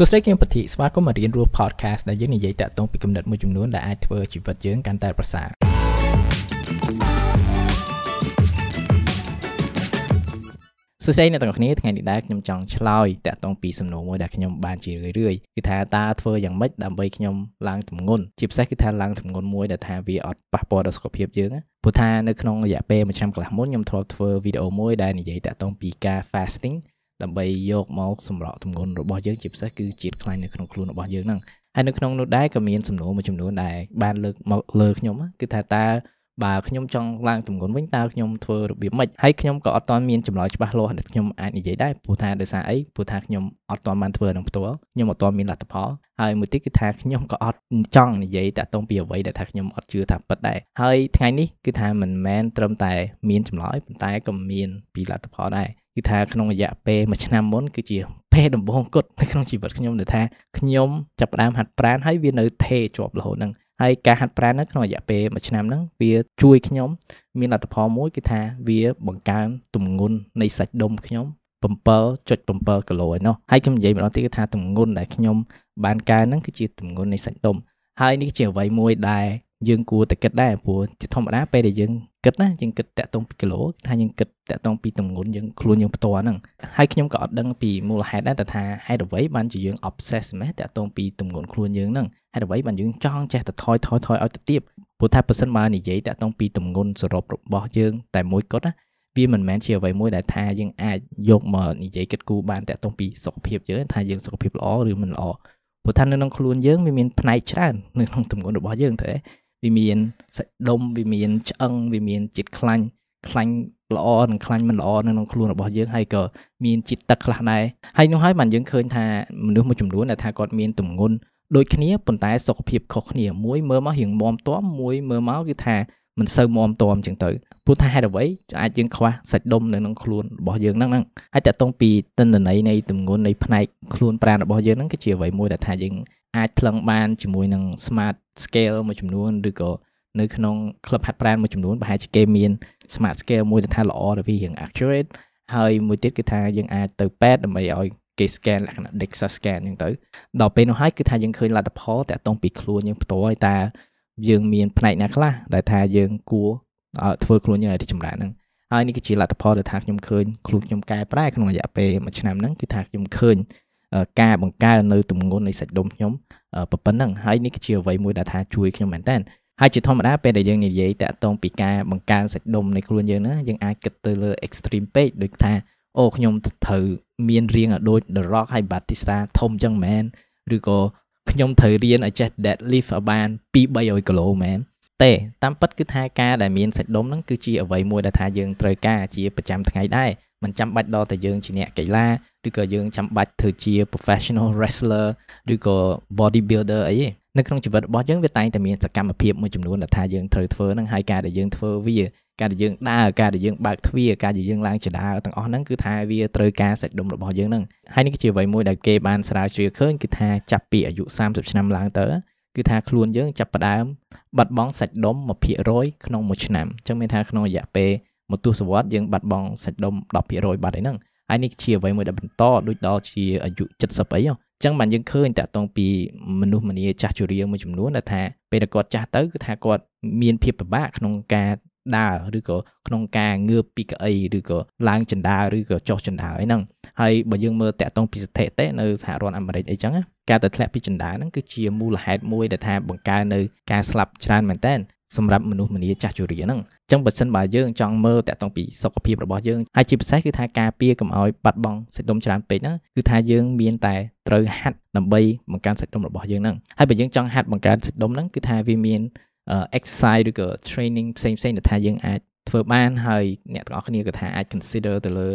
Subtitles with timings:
[0.00, 5.48] សួស្តីខ្ញុំពធីស្វាគមន៍មករៀនរស់ podcast ដែលយើងនិយាយតាក់ទងពីគំនិតមួយចំនួនដែលអាចធ្វើជីវិតយើងកាន់តែប្រសើរ
[11.04, 17.34] សួស្តីអ្នកទាំងអស់គ្នាថ្ងៃនេះដែរខ្ញុំចង់ឆ្លើយតាក់ទងពីសំណួរមួយដែលខ្ញុំបានជារឿយរឿយគឺថាតើធ្វើយ៉ាងម៉េចដើម្បីខ្ញុំ
[17.68, 21.50] ឡើងទម្ងន់ជាពិសេសគឺថាឡើងទម្ងន់មួយដែលថាវាអត់ប៉ះពាល់ដល់សុខភាពយើង
[21.82, 26.76] ព្រោះថានៅក្នុងរយៈពេលមួយឆ្នាំកន្លះមុនខ្ញុំធ្លាប់ធ្វើវីដេអូមួយដែលនិយាយតាក់ទងពីការ fasting
[27.22, 31.40] ដើម្បីយកមកសម្រក់ទម្ងន់របស់យើងជាពិសេសគឺជាតិខ្លាញ់នៅក្នុងខ្លួនរបស់យើងហ្នឹង
[31.74, 35.86] ហើយនៅក្នុងនោះដែរក៏មានសំណួរមួយចំនួនដែលបានលើកមកលើខ្ញុំគឺថាតើ
[36.44, 45.88] បើខ្ញុំចង់ឡើងទម្ងន់វិញតើខ្ញុំធ្វើរបៀបម៉េចហើយខ្ញុំក៏អត់ទាន់មានចម្លើយច្បាស់លាស់ដែលខ្ញុំអាចនិយាយដែរព្រោះថាដោយសារអីព្រោះថាខ្ញុំអត់ទាន់បានធ្វើនឹងផ្ទាល់ខ្ញុំអត់ទាន់មានលទ្ធផល
[46.20, 47.58] ហើយមួយទៀតគឺថាខ្ញុំក៏អត់
[47.96, 52.92] ចង់និយាយតាក់ទងពីអ្វីដែលថាខ្ញុំអត់ជឿថាពិតដែរហើយថ្ងៃនេះគឺថាមិនមែនត្រឹមតែ
[53.30, 57.98] មានចម្លើយប៉ុន្តែក៏មានពីលទ្ធផលដែរ គឺថាក្នុងរយៈពេលមួយឆ្នាំមុនគឺជា
[58.32, 60.22] ពេលដំបូងគត់នៅក្នុងជីវិតខ្ញុំដែលថា
[60.58, 60.88] ខ្ញុំ
[61.20, 63.52] ចាប់ផ្ដើមហាត់ប្រាណហើយវានៅថេជាប់រហូតហ្នឹង
[63.82, 66.88] ហើយការហាត់ប្រាណនៅក្នុងរយៈពេលមួយឆ្នាំហ្នឹងវាជួយខ្ញុំ
[67.38, 71.26] មានលទ្ធផលមួយគឺថាវាបង្កើនទម្ងន់នៃសាច់ដុំខ្ញុំ
[71.62, 75.36] 7.7គីឡូឯណោះហើយខ្ញុំនិយាយម្ដងទៀតគឺថាទម្ងន់ដែលខ្ញុំ
[75.84, 77.56] បានកើនហ្នឹងគឺជាទម្ងន់នៃសាច់ដុំ
[78.00, 79.26] ហើយនេះជាអ្វីមួយដែល
[79.68, 81.92] យើងគួរតែគិតដែរព្រោះជាធម្មតាពេលដែលយើង
[82.24, 86.36] គិតណាយើងគិតតាក់ទងពីគីឡូថាយើងគិតតាក់ទងពីទម្ងន់យើងខ្លួនយើងផ្ទាល់ហ្នឹង
[86.76, 94.60] ហើយខ្ញុំក៏អត់ដឹងពីមូលហេតុដែរតែថាហេតុអ្វីបានជាយើង obsess មែនតាក់ទងពីទម្ងន់ខ្លួនយើងហ្នឹងហេតុអ្វីបានយើងចង់ចេះតែថយថយថយឲ្យទៅទៀត
[94.98, 98.72] ព្រោះថាប៉ះសិនបើនិយាយតាក់ទងពីទម្ងន់សរុបរបស់យើងតែមួយគត់ណា
[99.16, 105.24] វាមិនមែនជាអ្វីមួយដែលថាយើងអាចយកមកនិយាយគិតគូរបានតាក់ទងពីសុខភាពយើងថាយើងសុខភាពល្អឬមិនល្អ
[105.84, 109.10] ព្រោះថានៅក្នុងខ្លួនយើងវាមានផ្នែកច្រើននៅក្នុងទម្ងន់របស់យើងទៅ
[109.64, 109.98] វាមាន
[110.36, 112.84] សាច់ដុំវាមានឆ្អឹងវាមានជាតិខ្លាញ់
[113.28, 113.54] ខ្លាញ់
[113.96, 116.22] ល្អនិងខ្លាញ់មិនល្អនៅក្នុងខ្លួនរបស់យើងហើយក៏
[116.64, 117.62] មានជាតិទឹកខ្លះដែរ
[117.98, 119.04] ហើយនោះហើយបានយើងឃើញថា
[119.46, 121.16] មនុស្សមួយចំនួនដែលថាគាត់មានទម្ងន់
[121.56, 125.76] ដូចគ្នាប៉ុន្តែសុខភាពខុសគ្នាមួយមើលមករៀងមាំទាំមួយមើលមកគឺថា
[126.18, 127.30] មិនសូវមាំទាំចឹងទៅ
[127.64, 128.24] ព្រោះថាហេតុអ្វី
[128.60, 135.94] អាចយើងខ្វះសាច់ដុំនៅក្នុងខ្លួនរបស់យើងហ្នឹងហ្នឹងហើយតកតងពីតិន្នន័យនៃទម្ងន់នៃផ្នែកខ្លួនប្រាណរបស់យើងហ្នឹងគឺជាអ្វីមួយដែលថាយើង
[136.36, 139.70] អាចថ្លឹងបានជាមួយនឹង smart scale មួយចំនួនឬក៏
[140.20, 140.56] នៅក្នុង
[140.86, 142.50] club ហាត់ប្រាណមួយចំនួនប្រហែលជាគេមាន
[142.94, 145.08] smart scale មួយដែលថាល្អដែលវារៀង accurate
[145.54, 147.88] ហើយមួយទៀតគឺថាយើងអាចទៅពេទ្យដើម្បីឲ្យ
[148.18, 149.88] គេ scan លក្ខណៈ DEXA scan អញ្ចឹងទៅ
[150.40, 153.56] ដល់ពេលនោះហើយគឺថាយើងឃើញលទ្ធផលតាក់ទងពីខ្លួនយើងផ្ទាល់ហើយតើ
[154.28, 156.50] យើងមានផ្នែកណាខ្លះដែលថាយើងគួរ
[157.24, 158.32] ធ្វើខ្លួនយើងឲ្យរីចម្រើនហ្នឹង
[158.72, 163.36] ហើយនេះគឺជាលទ្ធផលដែលថាខ្ញុំឃើញខ្លួនខ្ញុំកែប្រែក្នុងរយៈពេលមួយឆ្នាំហ្នឹងគឺថាខ្ញុំឃើញ
[164.20, 166.12] ការបង្កើននៅទម្ងន់នៃសាច់ដុំខ្ញុំ
[166.84, 169.16] ប៉ុណ្ណឹងហើយនេះគឺជាអ្វីមួយដែលថាជួយខ្ញុំមែនតើ
[169.60, 175.52] ហើយជាធម្មតាពេលដែលយើងនិយាយតាក់ទងពីការបង្កើនសាច់ដុំនៃខ្លួនយើងណាយើងអាចគិតទៅលើ extreme ពេកដូចថា
[175.98, 176.84] អូខ្ញុំត្រូវ
[177.28, 180.04] មានរាងឲ្យដូច The Rock ហើយ Batista ធំចឹងមែន
[180.56, 180.78] ឬក៏
[181.30, 184.58] ខ្ញុំត្រូវរៀនឲ្យចេះ deadlift ឲ្យបាន2 300គីឡូមែន
[185.02, 185.12] ទេ
[185.42, 190.10] តាមពិតគឺថាការដែលមានសាច់ដុំហ្នឹងគឺជាអ្វីមួយដែលថាយើងត្រូវការជាប្រចាំថ្ងៃដែរ
[190.42, 192.06] មិនចាំបាច់ដល់តែយើងជាអ្នកកីឡា
[192.46, 195.06] ឬក៏យើងចាំបាច់ធ្វើជា professional wrestler
[195.54, 195.78] ឬក៏
[196.18, 202.00] body builder អីទេនៅក្នុងជីវិតរបស់យើងវាតែងតែមានសកម្មភាពមួយចំនួនដែលថាយើងត្រូវធ្វើហ្នឹងហើយការដែលយើងធ្វើវា
[202.40, 212.06] ការដែលយើងដើរការដែលយើងបើកទ្វារការដែលយើងឡើងចដើទាំងអស់ហ្នឹងគឺថាវាត្រូវការសាច់ដុំរបស់យើងហ្នឹងហើយនេះគឺជាអ្វីមួយដែលគេបានស្រាវជ្រាវឃើញគឺថាចាប់ពីអាយុ30ឆ្នាំឡើងទៅ
[212.56, 213.84] គឺថាខ្លួនយើងចាប់ផ្ដើម
[214.36, 215.16] បាត់បង់សាច់ដុំ
[215.60, 217.90] 1%ក្នុងមួយឆ្នាំអញ្ចឹងមានថាក្នុងរយៈពេល
[218.30, 219.94] មួយទសវត្សរ៍យើងបាត់បង់សាច់ដុំ
[220.28, 220.96] 10%បាត់ឯហ្នឹង
[221.30, 224.34] ហើយនេះជាអ្វីមួយដែលបន្តដូចដល់ជាអាយុ70អីហ៎
[224.64, 225.86] ចឹងបានយើងឃើញតាក់ទងពី
[226.40, 229.82] មនុស្សម្នាចាស់ជរាមួយចំនួនដែលថាពេលគាត់ចាស់ទៅគឺថាគាត់
[230.22, 231.52] មានភាពពិបាកក្នុងការ
[231.96, 232.56] ដើរឬក៏
[232.86, 236.62] ក្នុងការងើបពីកៅអីឬក៏ឡើងចណ្ដើរឬក៏ចុះចណ្ដើរអីហ្នឹង
[237.00, 239.92] ហើយបើយើងមើលតាក់ទងពីស្ថិតិនៅសហរដ្ឋអាមេរិកអីចឹង
[240.30, 243.40] ការទៅធ្លាក់ពីចណ្ដើរហ្នឹងគឺជាមូលហេតុមួយដែលថាបង្កើននៅ
[243.72, 244.74] ការស្លាប់ច្រើនមែនតើ
[245.16, 253.94] សម្រាប់មនុស្សម្នាចាស់ជរាហ្នឹងអញ្ចឹងបើសិនបើយើងចង់មើលតាក់ទងពីសុខភាពរបស់យើងហើយជាពិសេសគឺថាការពារកុំឲ្យបាត់បង់សាច់ដុំច្រើនពេកហ្នឹងគឺថាយើងមានតែ
[254.28, 255.20] ត្រូវហាត់ដើម្បី
[255.52, 259.00] បង្កើនសាច់ដុំរបស់យើងហ្នឹងហើយបើយើងចង់ហាត់បង្កើនសាច់ដុំហ្នឹងគឺថាវាមាន
[259.78, 265.28] exercise ឬក៏ training ផ្សេងផ្សេងដែលថាយើងអាចធ្វើបានហើយអ្នកទាំងអស់គ្នាក៏ថាអាច consider ទៅលើ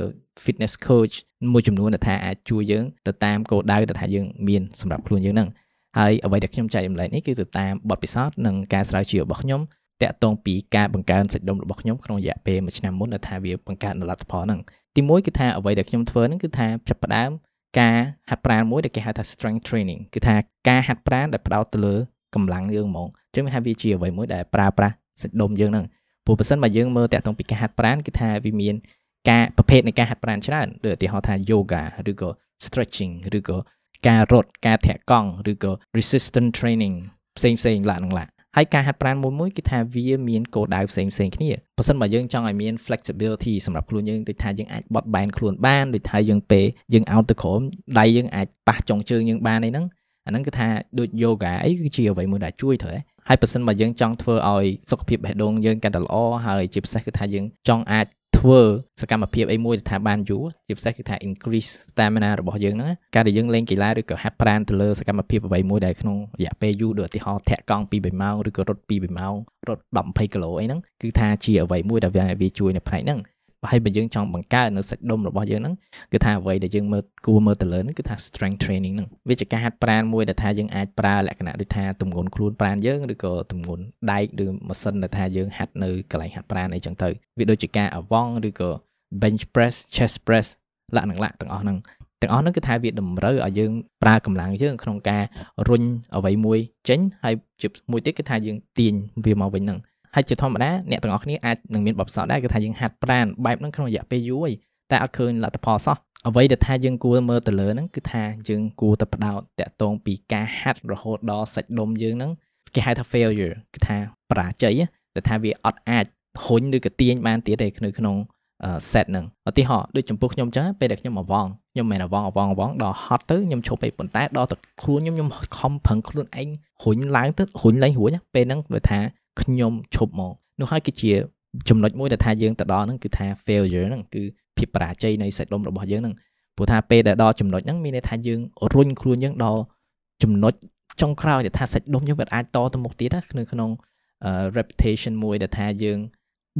[0.44, 1.16] fitness coach
[1.54, 5.50] មួយចំនួនដែលថាអាចជួយយើងទៅតាមគោលដៅដែលថាយើងមានសម្រាប់ខ្លួនយើងហ្នឹង
[5.98, 9.62] ហើយអ្វីដែលខ្ញុំចែករំលែកនេះគឺទៅតាមបទពិសោធន៍និងការស្រាវជ្រាវរបស់ខ្ញុំ
[10.02, 14.60] តាក់ទងពីការបង្កើនសាច់ដុំរបស់ខ្ញុំក្នុងរយៈពេល1ឆ្នាំមុនដែលថាវាបង្កើនលទ្ធផលហ្នឹង
[14.96, 17.32] ទីមួយគឺថាអ្វីដែលខ្ញុំធ្វើហ្នឹងគឺថាចាប់ផ្ដើម
[17.80, 17.98] ការ
[18.30, 20.36] ហាត់ប្រាណមួយដែលគេហៅថា strength training គឺថា
[20.70, 21.96] ការហាត់ប្រាណដែលផ្ដោតទៅលើ
[22.36, 25.86] កម្លាំងយើងហ្មងអញ្ចឹងវាថាវាជាអ្វីមួយដែលប្រើប្រាស់សាច់ដុំយើងហ្នឹង
[26.26, 28.76] ព្រោះបើសិនបើយើងមើលតាក់ទងពីការហាត់ប្រាណគឺថាវាមាន
[29.30, 31.82] ការប្រភេទនៃការហាត់ប្រាណច្រើនដូចឧទាហរណ៍ថា yoga
[32.12, 32.30] ឬក៏
[32.66, 33.58] stretching ឬក៏
[34.08, 36.96] ការរត់ការធាក់កង់ឬក៏ resistance training
[37.38, 38.26] ផ្សេងផ្សេងឡានឹងឡា
[38.58, 47.62] ហើយការហាត់ប្រាណមួយមួយគឺថាវាមានគោលដៅផ្សេងផ្សេងគ្នាបើសិនបើយើងចង់ឲ្យមាន flexibility សម្រាប់ខ្លួនយើងដូចថាយើងអាចបត់បែនខ្លួនបានដូចថាយើងពេលយើងអោតទៅក្រោម
[48.00, 49.86] ដៃយើងអាចប៉ះចុងជើងយើងបានអីហ្នឹង
[50.26, 50.68] អាហ្នឹងគឺថា
[51.00, 52.98] ដូច yoga អីគឺជាអ្វីមួយដែលជួយត្រូវ
[53.28, 56.16] ហើយបើសិនបើយើងចង់ធ្វើឲ្យសុខភាពបេះដូងយើងកាន់តែល្អ
[56.46, 58.06] ហើយជាពិសេសគឺថាយើងចង់អាច
[58.44, 58.62] ធ្វើ
[59.02, 69.36] សកម្មភាពអីមួយថាបានយូរជាពិសេសគឺថា increase stamina របស់យើងហ្នឹងការដែលយើងលេងកីឡាឬក៏ហាត់ប្រាណទៅលើសកម្មភាពអ្វីមួយដែលក្នុងរយៈពេលយូរដូចឧទាហរណ៍ធាក់កង់2 3ម៉ោងឬក៏រត់2 3ម៉ោង
[69.68, 72.12] រត់10 20គីឡូអីហ្នឹងគឺថាជាអ្វីមួយដែល
[72.42, 73.20] វាជួយនៅផ្នែកហ្នឹង
[73.72, 75.76] ហើយបើយើងចង់បង្កើននៅសាច់ដុំរបស់យើងហ្នឹង
[76.14, 88.70] គឺថាអ្វីដែលយើងមើលគួរមើលទៅលើហ្នឹងគឺថា strength training ហ្នឹងវាជាការហាត់ប្រាណមួយដែលថាយើងអាចប្រើលក្ខណៈដូចថាទម្ងន់ខ្លួនប្រាណយើងឬក៏ទម្ងន់ដែកឬម៉ាស៊ីនដែលថាយើងហាត់នៅកន្លែងហាត់ប្រាណអីចឹងទៅវាដូចជាការអវងឬក៏
[89.22, 90.48] bench press chest press
[90.96, 91.78] លក្ខណៈលក្ខទាំងអស់ហ្នឹង
[92.22, 93.72] ទាំងអស់ហ្នឹងគឺថាវាតម្រូវឲ្យយើង
[94.04, 95.24] ប្រើកម្លាំងយើងក្នុងការ
[95.70, 95.84] រុញ
[96.16, 98.94] អ្វីមួយចេញហើយជាមួយទៀតគឺថាយើងទាញ
[99.26, 99.80] វាមកវិញហ្នឹង
[100.16, 104.54] ហើយជាធម្មតាអ្នកទាំងអស់គ្នាអាចនឹងមានបបផ្សោតដែរគឺថាយើងហាត់ប្រាណបែបហ្នឹងក្នុងរយៈពេលយូរហើយ
[104.92, 112.32] តែអត់ឃើញលទ្ធផលសោះអ្វីដែលថាយើងគួរមើលទៅលើហ្នឹងគឺថាយើងគួរតែផ្ដោតតាក់ទងពីការហាត់រហូតដល់សាច់ដុំយើងហ្នឹង
[112.76, 113.98] គេហៅថា failure គឺថា
[114.30, 114.82] បរាជ័យ
[115.16, 116.06] តែថាវាអត់អាច
[116.46, 118.18] ហ៊ុញឬក៏ទាញបានទៀតទេនៅក្នុង
[118.92, 126.50] set ហ្នឹងឧទាហរណ៍ដូចចំពោះខ្ញុំចឹងពេលដែលខ្ញុំអវងខ្ញុំមិនអវងអវងអវងដល់ហត់ទៅខ្ញុំឈប់ពេកប៉ុន្តែដល់តែខ្លួនខ្ញុំខ្ញុំខំប្រឹងខ្លួនឯង
[126.84, 129.00] រុញឡើងទៅរុញឡើងរួចពេលហ្នឹងវាថា
[129.42, 131.12] ខ្ញុំឈប់មកនោះហើយគឺជា
[131.70, 134.24] ចំណុចមួយដែលថាយើងទៅដល់ហ្នឹងគឺថា failure ហ្នឹងគឺ
[134.58, 136.16] ភាពបរាជ័យនៃសាច់ដុំរបស់យើងហ្នឹង
[136.56, 138.40] ព្រោះថាពេលដែលដល់ចំណុចហ្នឹងមានន័យថាយើង
[138.74, 139.62] រុញខ្លួនយើងដល់
[140.24, 140.54] ចំណុច
[141.02, 143.70] ចុងក្រោយដែលថាសាច់ដុំយើងវាអាចតទៅមុខទៀតណានៅក្នុង
[144.58, 146.00] reputation មួយដែលថាយើង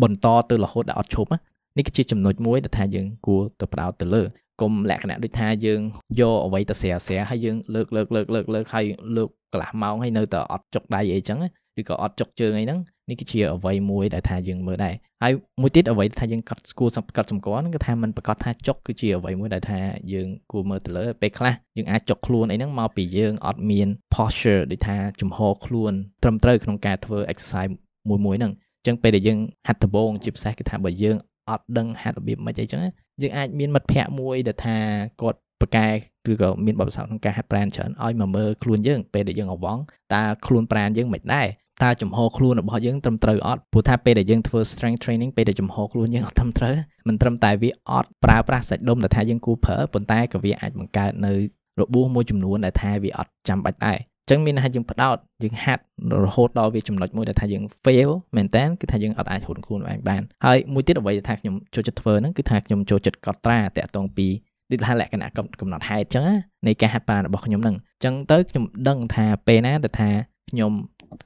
[0.02, 1.30] បន្តទៅរហូតដល់អត់ឈប់
[1.78, 4.24] នេះគឺជាចំណុចមួយដែលថាយើងគួរទៅផ្ដោតទៅលើ
[4.62, 5.82] កុំលក្ខណៈដូចថាយើង
[6.20, 8.86] យកអ្វីទៅស្រាស្រាហើយយើងលើកលើកលើកលើកលើកហើយ
[9.18, 11.40] លើកកន្លះម៉ោងហើយនៅតែអត់ចុកដៃអីចឹង
[11.80, 12.80] ឬក៏អត់ចុកជើងអីហ្នឹង
[13.10, 19.80] នេះគឺជាអ្វីមួយដែលថាយើងមើលដែរហើយមួយទៀតអ្វីថាយើងកត់គួរកត់សម្គាល់ហ្នឹងគឺថាมันប្រកាសថាចុកគឺជាអ្វីមួយដែលថា
[20.14, 25.94] យើងគួរមើលទៅលើពេលខ្លះយើងអាចចុកខ្លួនអីហ្នឹងមកពីយើងអត់មាន posture ដូចថាជំហរខ្លួន
[26.24, 27.72] ត្រឹមត្រូវក្នុងការធ្វើ exercise
[28.10, 31.18] មួយមួយហ្នឹងអញ្ចឹងពេលដែលយើងហាត់ដំបូងជាពិសេសគឺថាបើយើង
[31.50, 32.80] អត់ដឹងហាត់របៀបមិនអីចឹង
[33.22, 34.78] យើងអាចមានមិត្តភ័ក្តិមួយដែលថា
[35.22, 35.88] គាត់ប្រកែ
[36.32, 39.78] ឬក៏មានបទពិសោធន៍ក្នុងការហាត់ប្រាណច្រើនឲ្យមកមើលខ្លួនយើងពេលដែលយើងអវង
[40.14, 41.48] តើខ្លួនប្រាណយើងមិនដែរ
[41.84, 46.76] តើចំហខ្លួនរបស់យើងត្រឹមត្រូវអត់ព្រោះថាពេលដែលយើងធ្វើ strength training ពេលដែលចំហខ្លួនយើងអត់ត្រឹមត្រូវ
[47.08, 51.34] មិនត្រឹមតែវាអត់ប្រើប្រាស់សាច់ដុំដែលថាយើងគូប្រើប៉ុន្តែក៏វាអាចបង្កើតនៅ
[51.80, 54.00] របួសមួយចំនួនដែលថាវាអត់ចាំបាច់ដែរ
[54.30, 55.84] ចឹងមានថាយើងផ្ដោតយើងហាត់
[56.24, 64.28] រហូតដល់វាចំណុចមួយដែលថាយើង fail មែនតើគឺថាយើងអត់អាចហ៊ុនខ្លួនឯងបានហើយមួយទៀតអ្វីដែលថាខ្ញុំចូលចិត្តធ្វើហ្នឹងគឺថាខ្ញុំចូលចិត្តកត់ត្រាតាក់ទងពី
[64.72, 66.28] ដូចថាលក្ខណៈកំណត់ហេតុចឹង
[66.68, 70.10] នៃការហាត់ប្រាណរបស់ខ្ញុំហ្នឹងចឹងទៅខ្ញុំដឹងថាពេលណាដែលថា
[70.50, 70.72] ខ្ញុំ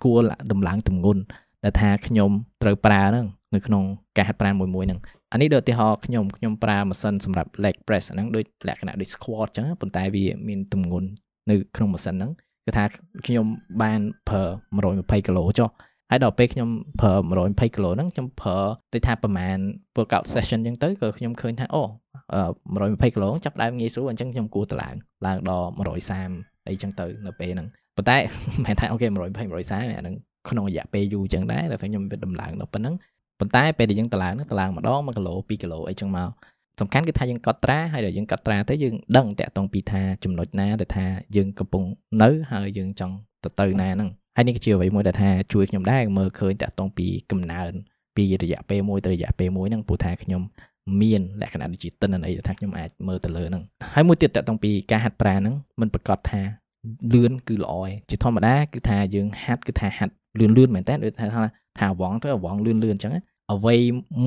[0.04, 0.19] គួរ
[0.51, 1.22] តម្លើងទម្ងន់
[1.63, 2.31] ដែលថាខ្ញុំ
[2.62, 3.84] ត្រូវប្រើហ្នឹងនៅក្នុង
[4.18, 5.00] ការហាត់ប្រាណមួយមួយហ្នឹង
[5.31, 11.07] អានេះដូចឧទាហរណ៍ខ្ញុំខ្ញុំប្រើម៉ាស៊ីនសម្រាប់ leg press ហ្នឹងដូចលក្ខណៈដូច squat ចឹងប៉ុន្តែវាមានទម្ងន់
[11.50, 12.31] នៅក្នុងម៉ាស៊ីនហ្នឹង
[12.66, 12.86] គឺថា
[13.25, 13.45] ខ្ញុំ
[13.81, 14.44] បានប្រើ
[14.86, 15.69] 120គីឡូចុះ
[16.10, 16.69] ហើយដល់ពេលខ្ញុំ
[17.01, 17.13] ប្រើ
[17.45, 18.57] 120គីឡូហ្នឹងខ្ញុំប្រើ
[18.94, 19.60] ដូចថាប្រហែល
[19.95, 21.83] workout session អញ្ចឹងទៅក៏ខ្ញុំឃើញថាអូ
[22.48, 24.95] 120គីឡូចាប់ដើមងាយស្រួលអញ្ចឹងខ្ញុំគួរទៅឡើង
[25.25, 25.69] ឡើងដល់
[26.18, 27.68] 130អីចឹងទៅនៅពេលហ្នឹង
[27.98, 28.18] ប៉ុន្តែ
[28.56, 30.16] មិនមែនថាអូខេ120 130អាហ្នឹង
[30.50, 32.95] ក្នុងរយៈពេលយូរអញ្ចឹងដែរតែខ្ញុំវាដំឡើងដល់ប៉ុណ្ណឹង
[33.40, 36.30] ប៉ុន្តែពេលដែលយើងតឡើងហ្នឹងតឡើងម្ដង1គីឡូ2គីឡូអីចឹងមក
[36.80, 41.06] សំខាន់គឺថាយើងកត់ត្រាហើយដល់យើងកត់ត្រាទៅយើងដឹងតាក់ទងពីថាចំណុចណាដែលថា
[41.36, 41.83] យើងកំពុង
[42.24, 47.71] នៅហើយយើងចង់ទៅទៅណាហ្នឹងហើយនេះគឺជាអ្វីមួយដែលថាជួយខ្ញុំដែរមើលឃើញតាក់ទងពីកំណើន
[48.16, 50.42] ពីរយៈពេលមួយទៅរយៈពេលមួយហ្នឹងព្រោះថាខ្ញុំ
[51.02, 56.42] មានលក្ខណៈដូចជាទិន្នន័យថាខ្ញុំអាចមើលទៅលើហ្នឹងហើយមួយទៀតតាក់ទងពីការហាត់ប្រាណហ្នឹងมันប្រកាសថា
[57.14, 61.42] លឿនគឺល្អឯងជាធម្មតាគឺថាយើងហាត់គឺថាហាត់លឿនលឿនមែនតើដូចថាថា
[61.92, 63.14] អវងទៅអវងលឿនលឿនអញ្ចឹង
[63.54, 63.76] អ្វី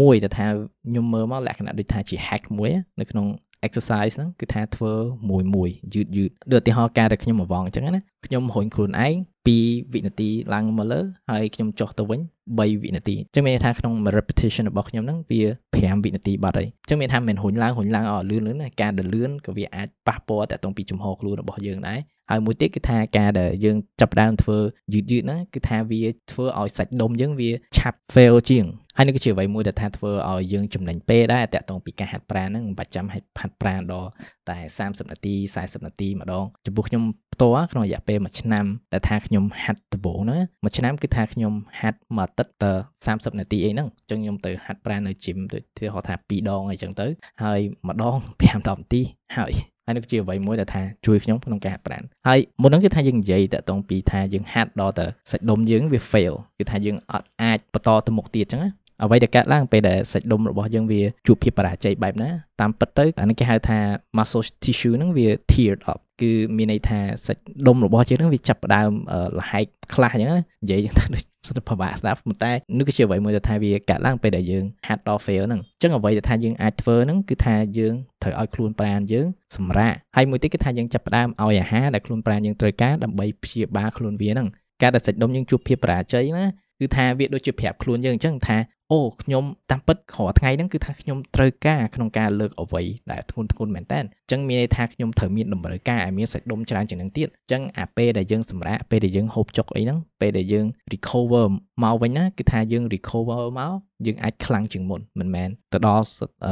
[0.00, 0.46] មួយដែលថា
[0.88, 3.26] ខ្ញុំមើលមកលក្ខណៈដូចថាជា hack មួយនៅក្នុង
[3.66, 4.92] exercise ហ្នឹងគឺថាធ្វើ
[5.30, 9.14] មួយមួយយឺតយឺតដូចឧទាហរណ៍ការដែលខ្ញុំអវងអញ្ចឹងណា ខ្ញុំរុញខ្លួនឯង
[9.48, 11.00] 2វិនាទីឡើងមកលើ
[11.30, 12.20] ហើយខ្ញុំចុះទៅវិញ
[12.56, 15.42] 3វិនាទីអញ្ចឹងមានន័យថាក្នុង repetition របស់ខ្ញុំហ្នឹងវា
[15.74, 22.00] 5វិនាទីបាត់ហើយអញ្ចឹងមានថាមិនរុញឡើងរុញឡើងអស់លឿនលឿនណាការដែលលឿនក៏វាអាចប៉ះពាល់តាក់ទងពីចំហខ្លួនរបស់យើងដែរ
[22.30, 24.58] ហើយមួយទៀតគឺថាការដែលយើងចាប់ដើមធ្វើ
[24.94, 34.08] យឺតយឺតហ្នឹងគឺថាវាធ្វើឲ្យសាច់ដុំយើងវាឆាប់ fail ជាងហើយនេះគឺជាអ្វីមួយដែលថាធ្វើឲ្យយើងចំណេញពេលដែរតាក់ទងពីការហាត់ប្រាណហ្នឹងមិនបាច់ចាំហាត់ប្រាណដល់
[34.50, 37.02] តែ30នាទី40នាទីម្ដងចំពោះខ្ញុំ
[37.34, 42.72] ផ្ទាល់ក្នុងរយៈពេល1ឆ្នាំដែលថាខ្ញុំហាត់ដំបូងហ្នឹងមួយឆ្នាំគឺថាខ្ញុំហាត់មួយអាទិត្យទៅ
[43.06, 47.06] 30នាទីអីហ្នឹងអញ្ចឹងខ្ញុំទៅហាត់ប្រាណនៅ gym ដូចធ្វើហៅថា2ដងអីចឹងទៅ
[47.42, 49.02] ហើយម្ដង5 10នាទី
[49.36, 49.52] ហើយ
[49.86, 58.70] ហើយនេះគឺជាអ្វីមួយដែលថាជួយខ្ញុំក្នុងការហាត់ប្រាណហើយមុនហ្នឹងគឺថាយើងនិយាយតាក់ទងពីថាយើងហាត់ដល់ទៅសាច់ដុំយើងវា fail គឺថាយើងអត់អាចបន្តទៅមុខទៀតអញ្ចឹងណា
[59.02, 62.30] អ្វីដែលកើតឡើងពេលដែលសាច់ដុំរបស់យើងវាជួបភាពបរាជ័យបែបណា
[62.60, 63.78] តាមពិតទៅអានេះគេហៅថា
[64.16, 68.90] muscle tissue ហ្នឹងវា teared up គឺមានន័យថាសាច់ដុំរបស់យើងហ្នឹងវាចាប់ផ្ដើម
[69.38, 79.26] លហែកខ្លះអញ្ចឹងណានិយាយយ៉ាងថាដូចស្ដាប់ពិបាកស្ដាប់ប៉ុន្តែនេះគឺជាអ្វីមួយដែលថាវាកើតឡើងពេលដែលយើងហាត់ដល់ fail ហ្នឹងអញ្ចឹងអ្វីដែលថាយើងអាចធ្វើហ្នឹងគឺថាយើងត្រូវឲ្យខ្លួនប្រាណយើង
[79.56, 84.48] សម្រាកហើយមួយទៀតគឺថាយើងចាប់ផ្ដើមឲ្យអាហារដែលខ្លួនប្រាណយើងត្រូវការដើម្បីព្យាបាលខ្លួនវាហ្នឹង
[84.82, 86.44] ការដែលសាច់ដុំយើងជួបភាពបរាជ័យណា
[86.80, 88.56] គឺថាវាដូចជាប្រាប់ខ្លួនយើងអញ្ចឹងថា
[88.92, 92.82] អូខ្ញុំតាមពិតរាល់ថ្ងៃហ្នឹងគឺថាខ្ញុំត្រូវការក្នុងការលើកអ្វី
[93.12, 101.44] ដែលធ្ងន់ធ្ងរមែនតើអញ្ចឹងមានន័យថាខ្ញុំត្រូវមានតម្រូវការឲ្យមានសាច់ដុំច្រើនជាងនឹងទៀតអញ្ចឹងអាពេលដែលយើងសម្រាកពេលដែលយើងហូបចុកអីហ្នឹងពេលដែលយើង recover
[101.82, 103.72] មកវិញណាគឺថាយើង recover មក
[104.06, 106.04] យើងអាចខ្លាំងជាងមុនមិនមែនទៅដល់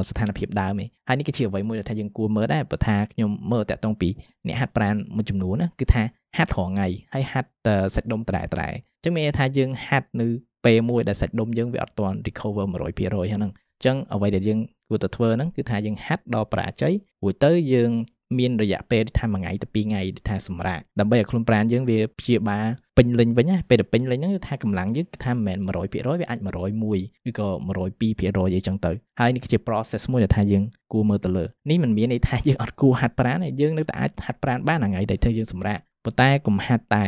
[0.09, 4.09] ស្ថានភាពដើមទេហើយនេះគឺជាអ្វីមួយដែលថាយើងគួរមើលដែរព្រោះថាខ្ញុំមើលតាក់ទងពី
[4.47, 6.03] អ្នកហាត់ប្រាណមួយចំនួនណាគឺថា
[6.37, 7.51] ហាត់រាល់ថ្ងៃហើយហាត់
[7.95, 10.29] សាច់ដុំត្រែត្រែអញ្ចឹងមានន័យថាយើងហាត់នៅ
[10.65, 17.91] ពេលមួយដែលសាច់ដុំយើងវាអត់ទាន់ recover 100%ហ្នឹងអញ្ចឹងអ្វីដែលយើងគួរតែធ្វើហ្នឹងគឺថាយើងហាត់ដល់ប្រាជ័យរួចទៅយើង
[18.39, 30.63] មានរយៈពេលថាមួយថ្ងៃទៅពីរថ្ងៃថាសម្រាប់ដើម្បីឲ្យខ្លួនប្រាណយើងវាព្យាបាលពេញលេញវិញណាពេលដែលពេញលេញហ្នឹងគឺថាកម្លាំងយើងគឺថាមិនមែន100%វាអាច101ឬក៏102%អីចឹងទៅហើយនេះគឺជា process មួយដែលថាយើង
[30.93, 37.07] គួរមើលទៅលើនេះមិនមានន័យថាយើងអត់គួរហាត់ប្រាណទេយើងនៅតែអាចហាត់ប្រាណបានថ្ងៃដែលធ្វើយើងសម្រាប់ ប៉ុន្តែកុំហាត់តែ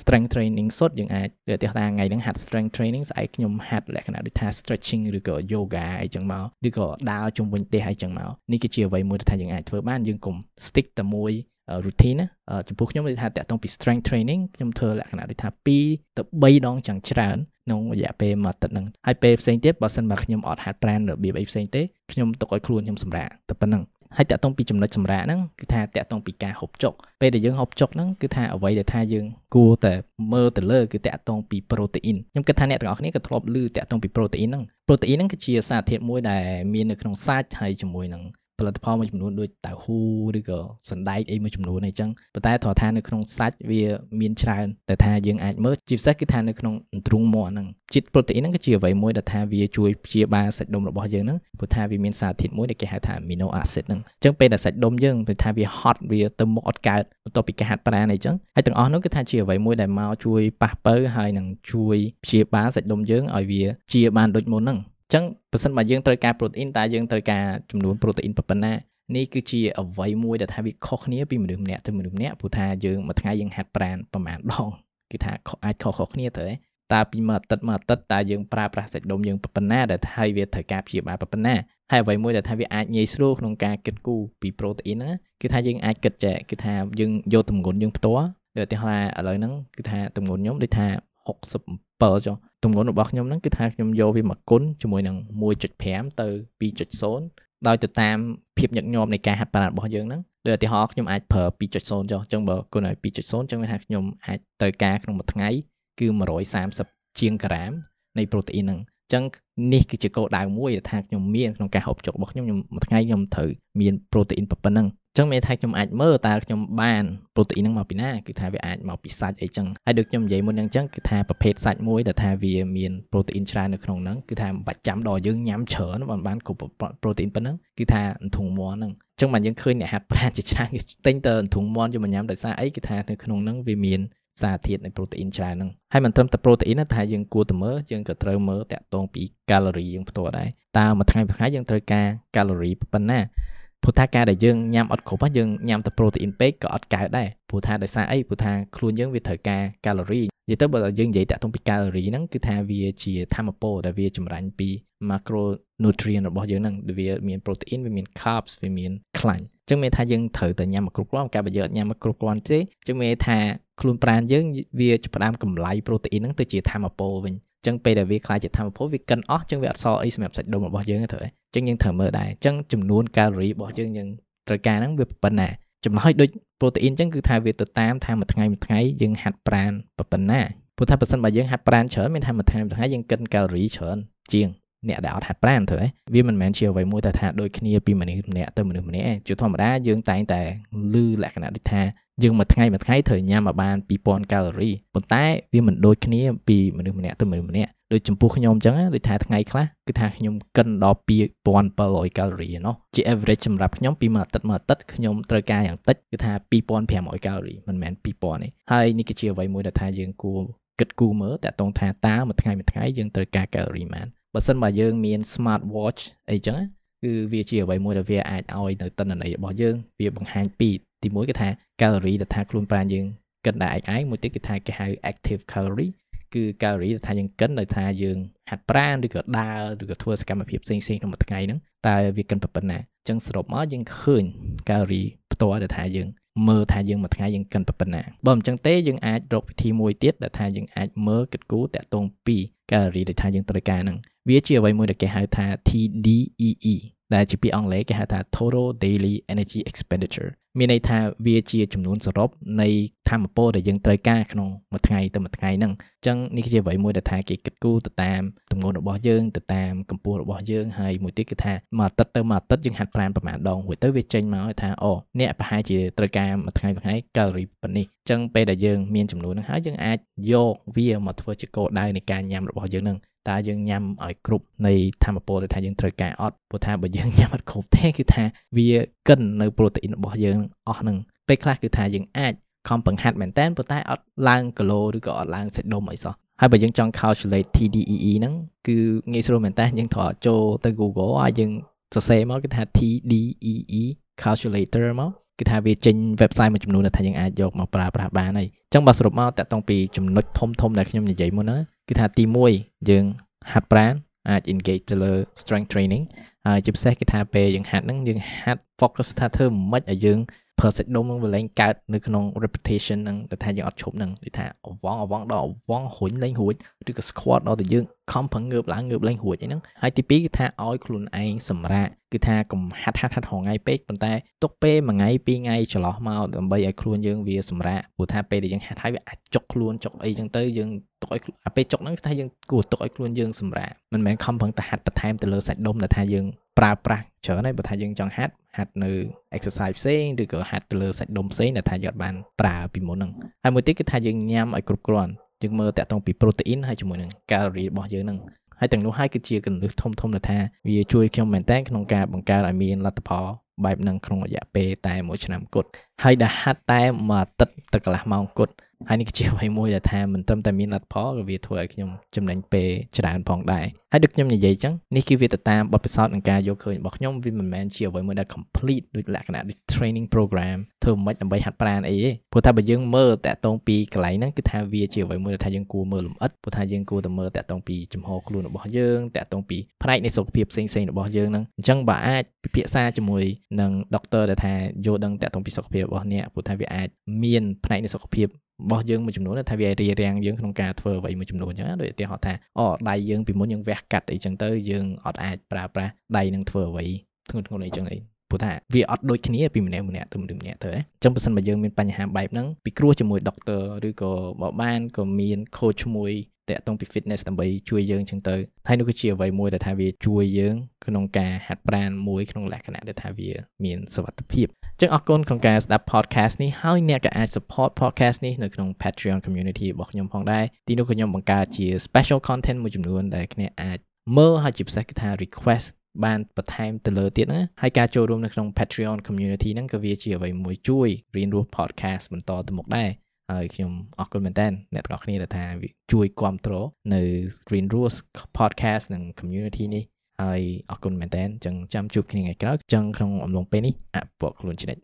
[0.00, 11.32] strength training សុទ្ធយើងអាចទៅផ្ទះថាថ្ងៃហ្នឹងហាត់ strength training ស្អែកខ្ញុំហាត់លក្ខណៈដូចថា stretching ឬក៏ yoga អីចឹងមកឬក៏ដើរជុំវិញផ្ទះអីចឹងមកនេះគឺជាអ្វីមួយដែលថាយើងអាចធ្វើបានយើងកុំ stick តែមួយ
[11.86, 12.26] routine ណា
[12.68, 23.82] ចំពោះខ្ញុំនិយាយថាតាក់ទងពី strength training ខ្ញុំធ្វើលក្ខណៈដូចថា2ទៅ3ដងចឹងច្រើនក្នុងរយៈពេលមួយអាទិត្យហ្នឹងហើយពេលផ្សេងទៀតបើសិនបើខ្ញុំអត់ហាត់ប្រាណរបៀបអីផ្សេងទេខ្ញុំទុកឲ្យខ្លួនខ្ញុំសម្រាកតែប៉ុណ្្នឹង
[24.16, 29.92] ហើយតាក់ទងពីចំណុចសម្រាប់ហ្នឹងគឺថាតាក់ទងពីការហូបចុកពេលដែលយើងហូបចុកហ្នឹងគឺថាអ្វីដែលថាយើងគួរតែ
[30.32, 38.22] មើលទៅលើគឺតាក់ទងពីប្រូតេអ៊ីនខ្ញុំគិតថាអ្នកទាំងអស់គ្នាក៏ធ្លាប់ឮតាក់ទងពីប្រូតេអ៊ីនហ្នឹងប្រូតេអ៊ីនហ្នឹងគឺជាសារធាតុមួយដែលមាននៅក្នុងសាច់ហើយជាមួយនឹង
[38.58, 40.00] ផលិតផលមួយចំនួនដូចតៅហ៊ូ
[40.38, 40.60] ឬក៏
[40.90, 43.82] សណ្ដែកអីមួយចំនួនអីចឹងប៉ុន្តែត្រង់ថានៅក្នុងសាច់វា
[44.20, 46.74] មានច្រើនតែថាយើងអាចមើលជាពិសេសគឺថានៅក្នុង
[47.06, 64.78] ទ្រូងមាន់ហ្នឹងជាតិប្រូតេអ៊ីនហ្នឹងគឺជាអ្វីមួយដែលថាវាជួយព្យាបាលសាច់ដុំរបស់យើងហ្នឹងព្រោះថាវាមានសារធាតុមួយដែលគេហៅថា amino acid ហ្នឹងអញ្ចឹងពេលដែលសាច់ដុំយើងពេលថាវាហត់វាទៅមុខអត់កើតបន្ទាប់ពីការហាត់ប្រាណអីចឹងហើយទាំងអស់នោះគឺថាជាអ្វីមួយដែលមកជួយប៉ះពៅហើយនឹងជួយព្យាបាលសាច់ដុំយើងឲ្យវាជាបានដូចមុនហ្នឹង
[65.12, 68.72] ចឹងបើសិនបើយើងត្រូវការប្រូតេអ៊ីនតើយើងត្រូវការចំនួនប្រូតេអ៊ីនប៉ុណ្ណា
[69.16, 74.68] នេះគឺជាអ្វីមួយដែលថាវាខុសគ្នាពីមនុស្សម្នាក់ទៅមនុស្សម្នាក់ព្រោះថាយើងមួយថ្ងៃយើងហាត់ប្រាណប្រហែលដង
[75.12, 75.32] គឺថា
[75.64, 76.46] អាចខុសៗគ្នាទៅ
[76.92, 81.54] តើពីមួយអាទិត្យមួយអាទិត្យតើយើងប្រើប្រាស់សាច់ដុំយើងប៉ុណ្ណាដែលថាវាត្រូវការព្យាបាលប៉ុណ្ណា
[81.92, 88.26] ហើយអ្វីមួយដែលថាវាអាចងាយស្រួលក្នុងការគិតគូរពីប្រូតេអ៊ីនហ្នឹងគឺថាយើងអាចគិតចេះគឺថាយើងយកទម្ងន់យើងផ្ទាល់
[88.58, 90.86] ដូចឧទាហរណ៍ឥឡូវហ្នឹងគឺថាទម្ងន់ខ្ញុំដូចថា
[91.28, 95.16] 67ចុះទម្ងន់របស់ខ្ញុំហ្នឹងគឺថាខ្ញុំយកវាមកគុណជាមួយនឹង
[95.68, 96.28] 1.5ទៅ
[96.60, 98.18] 2.0ដោយទៅតាម
[98.58, 105.48] ភាពញឹកញាប់នៃការហាត់ប្រាណរបស់យើងហ្នឹងដូចឧទាហរណ៍ខ្ញុំអាចប្រើ2.0ចុះអញ្ចឹងបើគុណឲ្យ2.0អញ្ចឹងវាថាខ្ញុំអាចត្រូវការក្នុងមួយថ្ងៃ
[105.98, 106.06] គឺ
[106.62, 107.72] 130ជាងក្រាម
[108.18, 109.24] នៃប្រូតេអ៊ីនហ្នឹងអញ្ចឹង
[109.72, 114.86] នេះគឺជាគោលដៅមួយដែលថាខ្ញុំមានក្នុងការហូបចុករបស់ខ្ញុំខ្ញុំមួយថ្ងៃខ្ញុំត្រូវមានប្រូតេអ៊ីនប៉ុណ្ណឹង
[115.18, 126.58] ចឹងមានថាខ្ញុំអាចមើលតើខ្ញុំបានប្រូតេអ៊ីនហ្នឹងមកពីណាគឺថាវាអាចមកពីសាច់អីចឹងហើយដូចខ្ញុំនិយាយមុនហ្នឹងចឹងគឺថាប្រភេទសាច់មួយដែលថាវាមានប្រូតេអ៊ីនច្រើននៅក្នុងហ្នឹងគឺថាមិនបាច់ចាំដល់យើងញ៉ាំច្រើនបានបានគ្រប់
[127.02, 134.00] ប្រូតេអ៊ីនប៉ុណ្ណឹងគឺថាអន្ទង់មាន់ហ្នឹងចឹងបានយើងឃើញអ្នកហាត់ប្រាណជាច្រើនគេទិញទៅអន្ទង់មាន់យកមកញ៉ាំដោយសារអីគឺថានៅក្នុងហ្នឹងវាមាន
[134.42, 140.48] សារធាតុនៃប្រូតេអ៊ីនច្រើនហ្នឹងហើយមិនត្រឹមតែប្រូតេអ៊ីនទេថាយើងគួរតែមើលយើងក៏ត្រូវមើលតាក់ទងពីកាឡូរីយើងផ្ទាល់ដែរ
[140.78, 142.06] តើមួយថ្ងៃមួយថ្ងៃយើងត្រូវការ
[142.36, 143.20] កាឡូរីប៉ុណ្ណា
[143.82, 154.68] ព្រោះថាការដែលយើងញ៉ាំអត់គ្រប់យើងញ៉ាំតែប្រូតេអ៊ីនពេកក៏អត់កើតដែរព្រោះថាដោយសារអីព្រោះថាខ្លួនយើងវាត្រូវការកាឡូរីនិយាយទៅបើយើងនិយាយតាក់ទងពីកាឡូរីហ្នឹងគឺថាវាជាធម្មពលដែលវាចម្រាញ់ពី
[155.10, 155.44] macro
[155.82, 163.38] nutrient របស់យើងហ្នឹងវាមានប្រូតេអ៊ីនវាមាន carbs វាមានខ្លាញ់អញ្ចឹងមានថាយើងត្រូវតែញ៉ាំមកគ្រប់គ្រាន់ការបើយើងអត់ញ៉ាំមកគ្រប់គ្រាន់ទេអញ្ចឹងមានថា
[163.80, 164.44] ខ្លួនប្រាណយើង
[164.80, 167.34] វាផ្ដើមកម្លាយប្រូតេអ៊ីនហ្នឹងទៅជាធម្មពលវិញ
[167.66, 171.24] ចឹងពេលដែលវាខ្លាយជាធម្មពលវាកិនអស់ចឹងវាអត់សល់អីសម្រាប់សាច់ដុំរបស់យើងទេត្រូវ
[171.54, 174.08] ចឹងយើងត្រូវមើលដែរចឹងចំនួនកាឡូរីរបស់យើងយើង
[174.48, 175.48] ត្រូវការហ្នឹងវាប៉ុណ្ណា
[175.84, 180.40] ចំណុចដូចប្រូតេអ៊ីនចឹងគឺថាវាទៅតាមថាមួយថ្ងៃមួយថ្ងៃយើងហាត់ប្រាណប៉ុណ្ណា
[180.76, 183.98] ព្រោះថាបើសិនបើយើងហាត់ប្រាណច្រើនមានថាមួយថ្ងៃមួយថ្ងៃយើងកិនកាឡូរីច្រើន
[184.32, 184.48] ជាង
[184.88, 190.40] អ្នកដែលអត់ហាត់ប្រាណទៅហ៎វាមិនមែនជាអ្វីមួយតែថាដូចគ្នាពីមនុស្សម្នាក់ទៅមនុស្សម្នាក់ជាធម្មតាយើងតែងតែ
[190.94, 191.82] លឺលក្ខណៈដូចថា
[192.22, 200.98] យើងមួយថ្ងៃមួយថ្ងៃត្រូវញ៉ាំឲ្យបាន2000កាឡូរីប៉ុន្តែវាមិនដូចគ្នាពីមនុស្សម្នាក់ទៅមនុស្សម្នាក់ដូចចំពោះខ្ញុំអញ្ចឹងដូចថាថ្ងៃខ្លះគឺថាខ្ញុំកិនដល់
[201.58, 206.32] 2700កាឡូរីណោះជា average សម្រាប់ខ្ញុំពីមួយអាទិត្យមួយអាទិត្យខ្ញុំត្រូវការយ៉ាងតិចគឺថា
[206.78, 210.40] 2500កាឡូរីមិនមែន2000ទេហើយនេះគឺជាអ្វីមួយដែលថាយើងគួរ
[210.78, 216.60] គិតគូរមើលតាក់ទងថាតើមួយថ្ងៃមួយថ្ងៃយើងត្រូវការកាឡូរីប៉ុន្មាន បើសិនបើយើងមាន smart watch អីចឹង
[217.02, 220.70] គឺវាជាអ្វីមួយដែលវាអាចឲ្យនៅតនន័យរបស់យើងវាបង្ហាញពី
[221.02, 221.48] ទីមួយគឺថា
[221.80, 223.06] calorie ដែលថាខ្លួនប្រាណយើង
[223.44, 225.92] គិតតែឯងមួយទៀតគឺថាគេហៅ active calorie
[226.34, 228.18] គឺ calorie ដែលថាយើងកិនដោយថាយើង
[228.50, 231.58] ហាត់ប្រាណឬក៏ដើរឬក៏ធ្វើសកម្មភាពផ្សេងៗក្នុងមួយថ្ងៃហ្នឹង
[231.88, 234.24] តើវាកិនប៉ុណ្ណាអញ្ចឹងសរុបមកយើងឃើញ
[234.68, 236.08] calorie ផ្ទាល់ដែលថាយើង
[236.48, 242.36] មើលថាយើងមួយថ្ងៃយើងកិនប៉ុណ្ណាបើមិនចឹងទេយើងអាចរកវិធីមួយទៀតដែលថាយើងអាចមើលគិតគូរតាក់ទងពី
[242.70, 246.76] calorie ដែលថាយើងត្រូវការហ្នឹង វាជាអ្វីមួយដែលគេហៅថា TDEE
[247.14, 252.28] ដែលជាពាក្យអង់គ្លេសគេហៅថា Total Daily Energy Expenditure មានន័យថាវាជាចំនួនសរុប
[252.62, 252.68] នៃ
[253.08, 269.98] ធម្មពលដែលយើងត្រូវការក្នុងមួយថ្ងៃទៅមួយថ្ងៃហ្នឹងអញ្ចឹងនេះជាអ្វីមួយដែលថាគេគិតគូរទៅតាមទម្ងន់របស់យើងទៅតាមកម្ពស់របស់យើងហើយមួយទៀតគឺថាមួយអាទិត្យទៅមួយអាទិត្យយើងហាត់ប្រាណប្រហែលដងរួចទៅវាចេញមកថាអូអ្នកប្រហែលជាត្រូវការមួយថ្ងៃមួយថ្ងៃកាឡូរីប៉ុណ្នេះអញ្ចឹងពេលដែលយើងមានចំនួនហ្នឹងហើយយើងអាច
[270.32, 274.72] យកវាមកធ្វើជាគោលដៅនៃការញ៉ាំរបស់យើងហ្នឹង តើយើងញ៉ាំឲ្យគ្រប់នៃ
[275.04, 278.24] ធម្មពលដែលថាយើងត្រូវការអត់ព្រោះថាបើយើងញ៉ាំអត់គ្រប់ទេគឺថា
[278.56, 278.68] វា
[279.08, 280.96] កិននៅប្រូតេអ៊ីនរបស់យើងអស់ហ្នឹង
[281.28, 282.34] ពេលខ្លះគឺថាយើងអាច
[282.68, 288.34] ខំបង្ហាត់មែនតើប៉ុន្តែអត់ឡើងគីឡូឬក៏អត់ឡើងសេដុំអីសោះហើយបើយើងចង់ calculate TDEE ហ្នឹង
[288.66, 288.76] គឺ
[289.12, 291.50] ងាយស្រួលមែនតើយើងត្រូវចូលទៅ Google ហើយយើង
[291.94, 293.82] សរសេរមកគឺថា TDEE
[294.22, 302.24] calculator មក គឺថាវាចេញ website មួយចំនួនដែលថាយើងអាចយកមកប្រើប្រាស់បានហើយអញ្ចឹងបើសរុបមកតាក់ទងពីចំណុចធំធំដែលខ្ញុំនិយាយមុនហ្នឹងគឺថាទី
[302.56, 303.04] 1យើង
[303.52, 303.92] ហាត់ប្រាណ
[304.30, 306.04] អាច engage ទៅលើ strength training
[306.46, 310.18] ហើយជាពិសេសគឺថាពេលយើងហាត់ហ្នឹងយើងហាត់ focus ថាធ្វើមិនឲ្យយើង
[310.60, 316.54] per set ដុំនឹងវាលែងកើតនៅក្នុង repetition នឹងតែថាយើងអត់ឈប់នឹងដូចថាអវងអវងដល់អវងរុញលេងរួច
[316.90, 324.12] ឬក៏ squat ដល់តែយើងខំប្រឹងងើបឡើងងើបលេងរួចអីហ្នឹងហើយទី2គឺថាឲ្យខ្លួនឯងសម្រាកគឺថាកុំហាត់ហាត់ហាត់រងថ្ងៃពេកប៉ុន្តែ
[324.42, 330.70] ទុកពេលមួយថ្ងៃពីរថ្ងៃចន្លោះមកដើម្បីឲ្យខ្លួនយើងវាសម្រាកព្រោះថាពេលដែលយើងហាត់ហើយវាអាចចុកខ្លួនចុកអីចឹងទៅយើង
[331.02, 336.26] ទុកឲ្យអាពេលចុកហ្នឹងគឺថាយើងគួរទុកឲ្យខ្លួនយើងសម្រាកមិនមែនខំប្រឹងតែហាត់បន្ថែមទៅលើសាច់ដុំដែលថាយើង
[336.58, 338.90] ប្រើប្រាស់ច្រើនហើយបើថាយើងចង់ហាត់ ហាត់នៅ
[339.36, 348.18] exercise ផ្សេងឬក៏ហាត់ទៅលើសាច់ដុំផ្សេងដែលថាយើងអត់បានប្រើពីមុនហ្នឹងហើយមួយទៀតគឺថាយើងញ៉ាំឲ្យគ្រប់គ្រាន់យើងមើលតាក់ទងពី protein ហើយជាមួយនឹង calorie របស់យើងហ្នឹង
[348.60, 353.26] ហើយទាំងនោះហើយគឺជាកន្លឹះធំធំដែលថាវាជួយខ្ញុំមែនតើក្នុងការបង្កើតឲ្យមានលទ្ធផល
[353.64, 355.68] បែបហ្នឹងក្នុងរយៈពេលតែមួយឆ្នាំគត់
[356.02, 358.54] ហើយដែលហាត់តែមួយអាទិត្យទៅកន្លះម៉ោងគត់
[358.88, 383.24] ហើយនេះគឺជាអ្វីមួយដែលថាមិនត្រឹមតែមានលទ្ធផលក៏វាធ្វើឲ្យខ្ញុំចំណេញពេលច្រើនផងដែរហើយដូចខ្ញុំនិយាយចឹងនេះគឺវាទៅតាមបទពិសោធន៍និងការយកឃើញរបស់ខ្ញុំវាមិនមែនជាអ្វីមួយដែល complete ដូចលក្ខណៈដូច training program ធ្វើមិនដើម្បីហាត់ប្រាណអីទេព្រោះថាបើយើងមើលតាក់ទងពីកន្លែងហ្នឹងគឺថាវាជាអ្វីមួយដែលថាយើងគួរមើលលម្អិតព្រោះថាយើងគួរតែមើលតាក់ទងពីចំហខ្លួនរបស់យើងតាក់ទងពីផ្នែកនៃសុខភាពផ្សេងៗរបស់យើងហ្នឹងអញ្ចឹងបើអាចពិភាក្សាជាមួយ
[383.60, 384.54] នឹងដុកទ័រដែលថា
[384.86, 386.88] យល់ដឹងតាក់ទងពីសុខភាពរបស់អ្នកព្រោះថាវាអាច
[387.24, 388.28] មានផ្នែកនៃសុខភាព
[388.62, 396.86] របស់យើងមួយចំនួនថាវារារាំងយើងក្នុងការធ្វើអ្វីមួយចំនួនអញ្ចឹងដូចឧទាហរណ៍ថាអូដៃយើងពីមុនយើងវះកាត់អីចឹងទៅយើងអត់អាចប្រើប្រាស់ដៃនឹងធ្វើអ្វី
[397.30, 397.98] ធ្ងន់ធ្ងរអីចឹងអី
[398.30, 406.12] ព្រោះថាវាអត់ដូចគ្នាពីម្នាក់ម្នាក់ទៅម្នាក់ម្នាក់ទៅអញ្ចឹងបើសិនបើយើងមានបញ្ហាបែបហ្នឹងពិគ្រោះជាមួយដុកទ័រឬក៏បើបានក៏មាន coach មួយ
[406.50, 408.36] តាក់ទងពី fitness ដើម្បីជួយយើងចឹងទៅ
[408.68, 410.54] ហើយនោះគឺជាអ្វីមួយដែលថាវាជួយយើង
[410.86, 413.30] ក្នុងការហាត់ប្រាណមួយក្នុងលក្ខណៈដែលថាវា
[413.64, 414.46] មានសុវត្ថិភាព
[414.80, 423.78] ចឹងអរគុណក្នុងការស្ដាប់ podcast នេះហើយអ្នកក៏អាច support podcast នេះនៅក្នុង Patreon community របស់ខ្ញុំផងដែរទីនោះក៏ខ្ញុំបង្កើតជា special content មួយចំនួនដែលអ្នកអាច
[424.16, 425.66] មើលហើយជាពិសេសគឺថា request
[426.04, 432.90] បានបន្ថែមទៅលើទៀតណាហើយការចូលរួមនៅក្នុង Patreon community ហ្នឹងក៏វាជាអ្វីមួយជួយរៀនរស់ podcast បន្តទៅមុខដែរ
[433.32, 435.44] ហើយខ្ញុំអរគុណមែនតើអ្នកទាំងអស់គ្នាដែលថា
[435.92, 437.02] ជួយគ្រប់គ្រងនៅ
[437.48, 437.96] Green Rules
[438.38, 439.84] podcast និង community នេះ
[440.22, 444.78] ហើយអរគុណមែនតើចឹងចាំជួបគ្នាថ្ងៃក្រោយចឹងក្នុងអំឡុងពេលនេះអពកខ្លួនជ្និច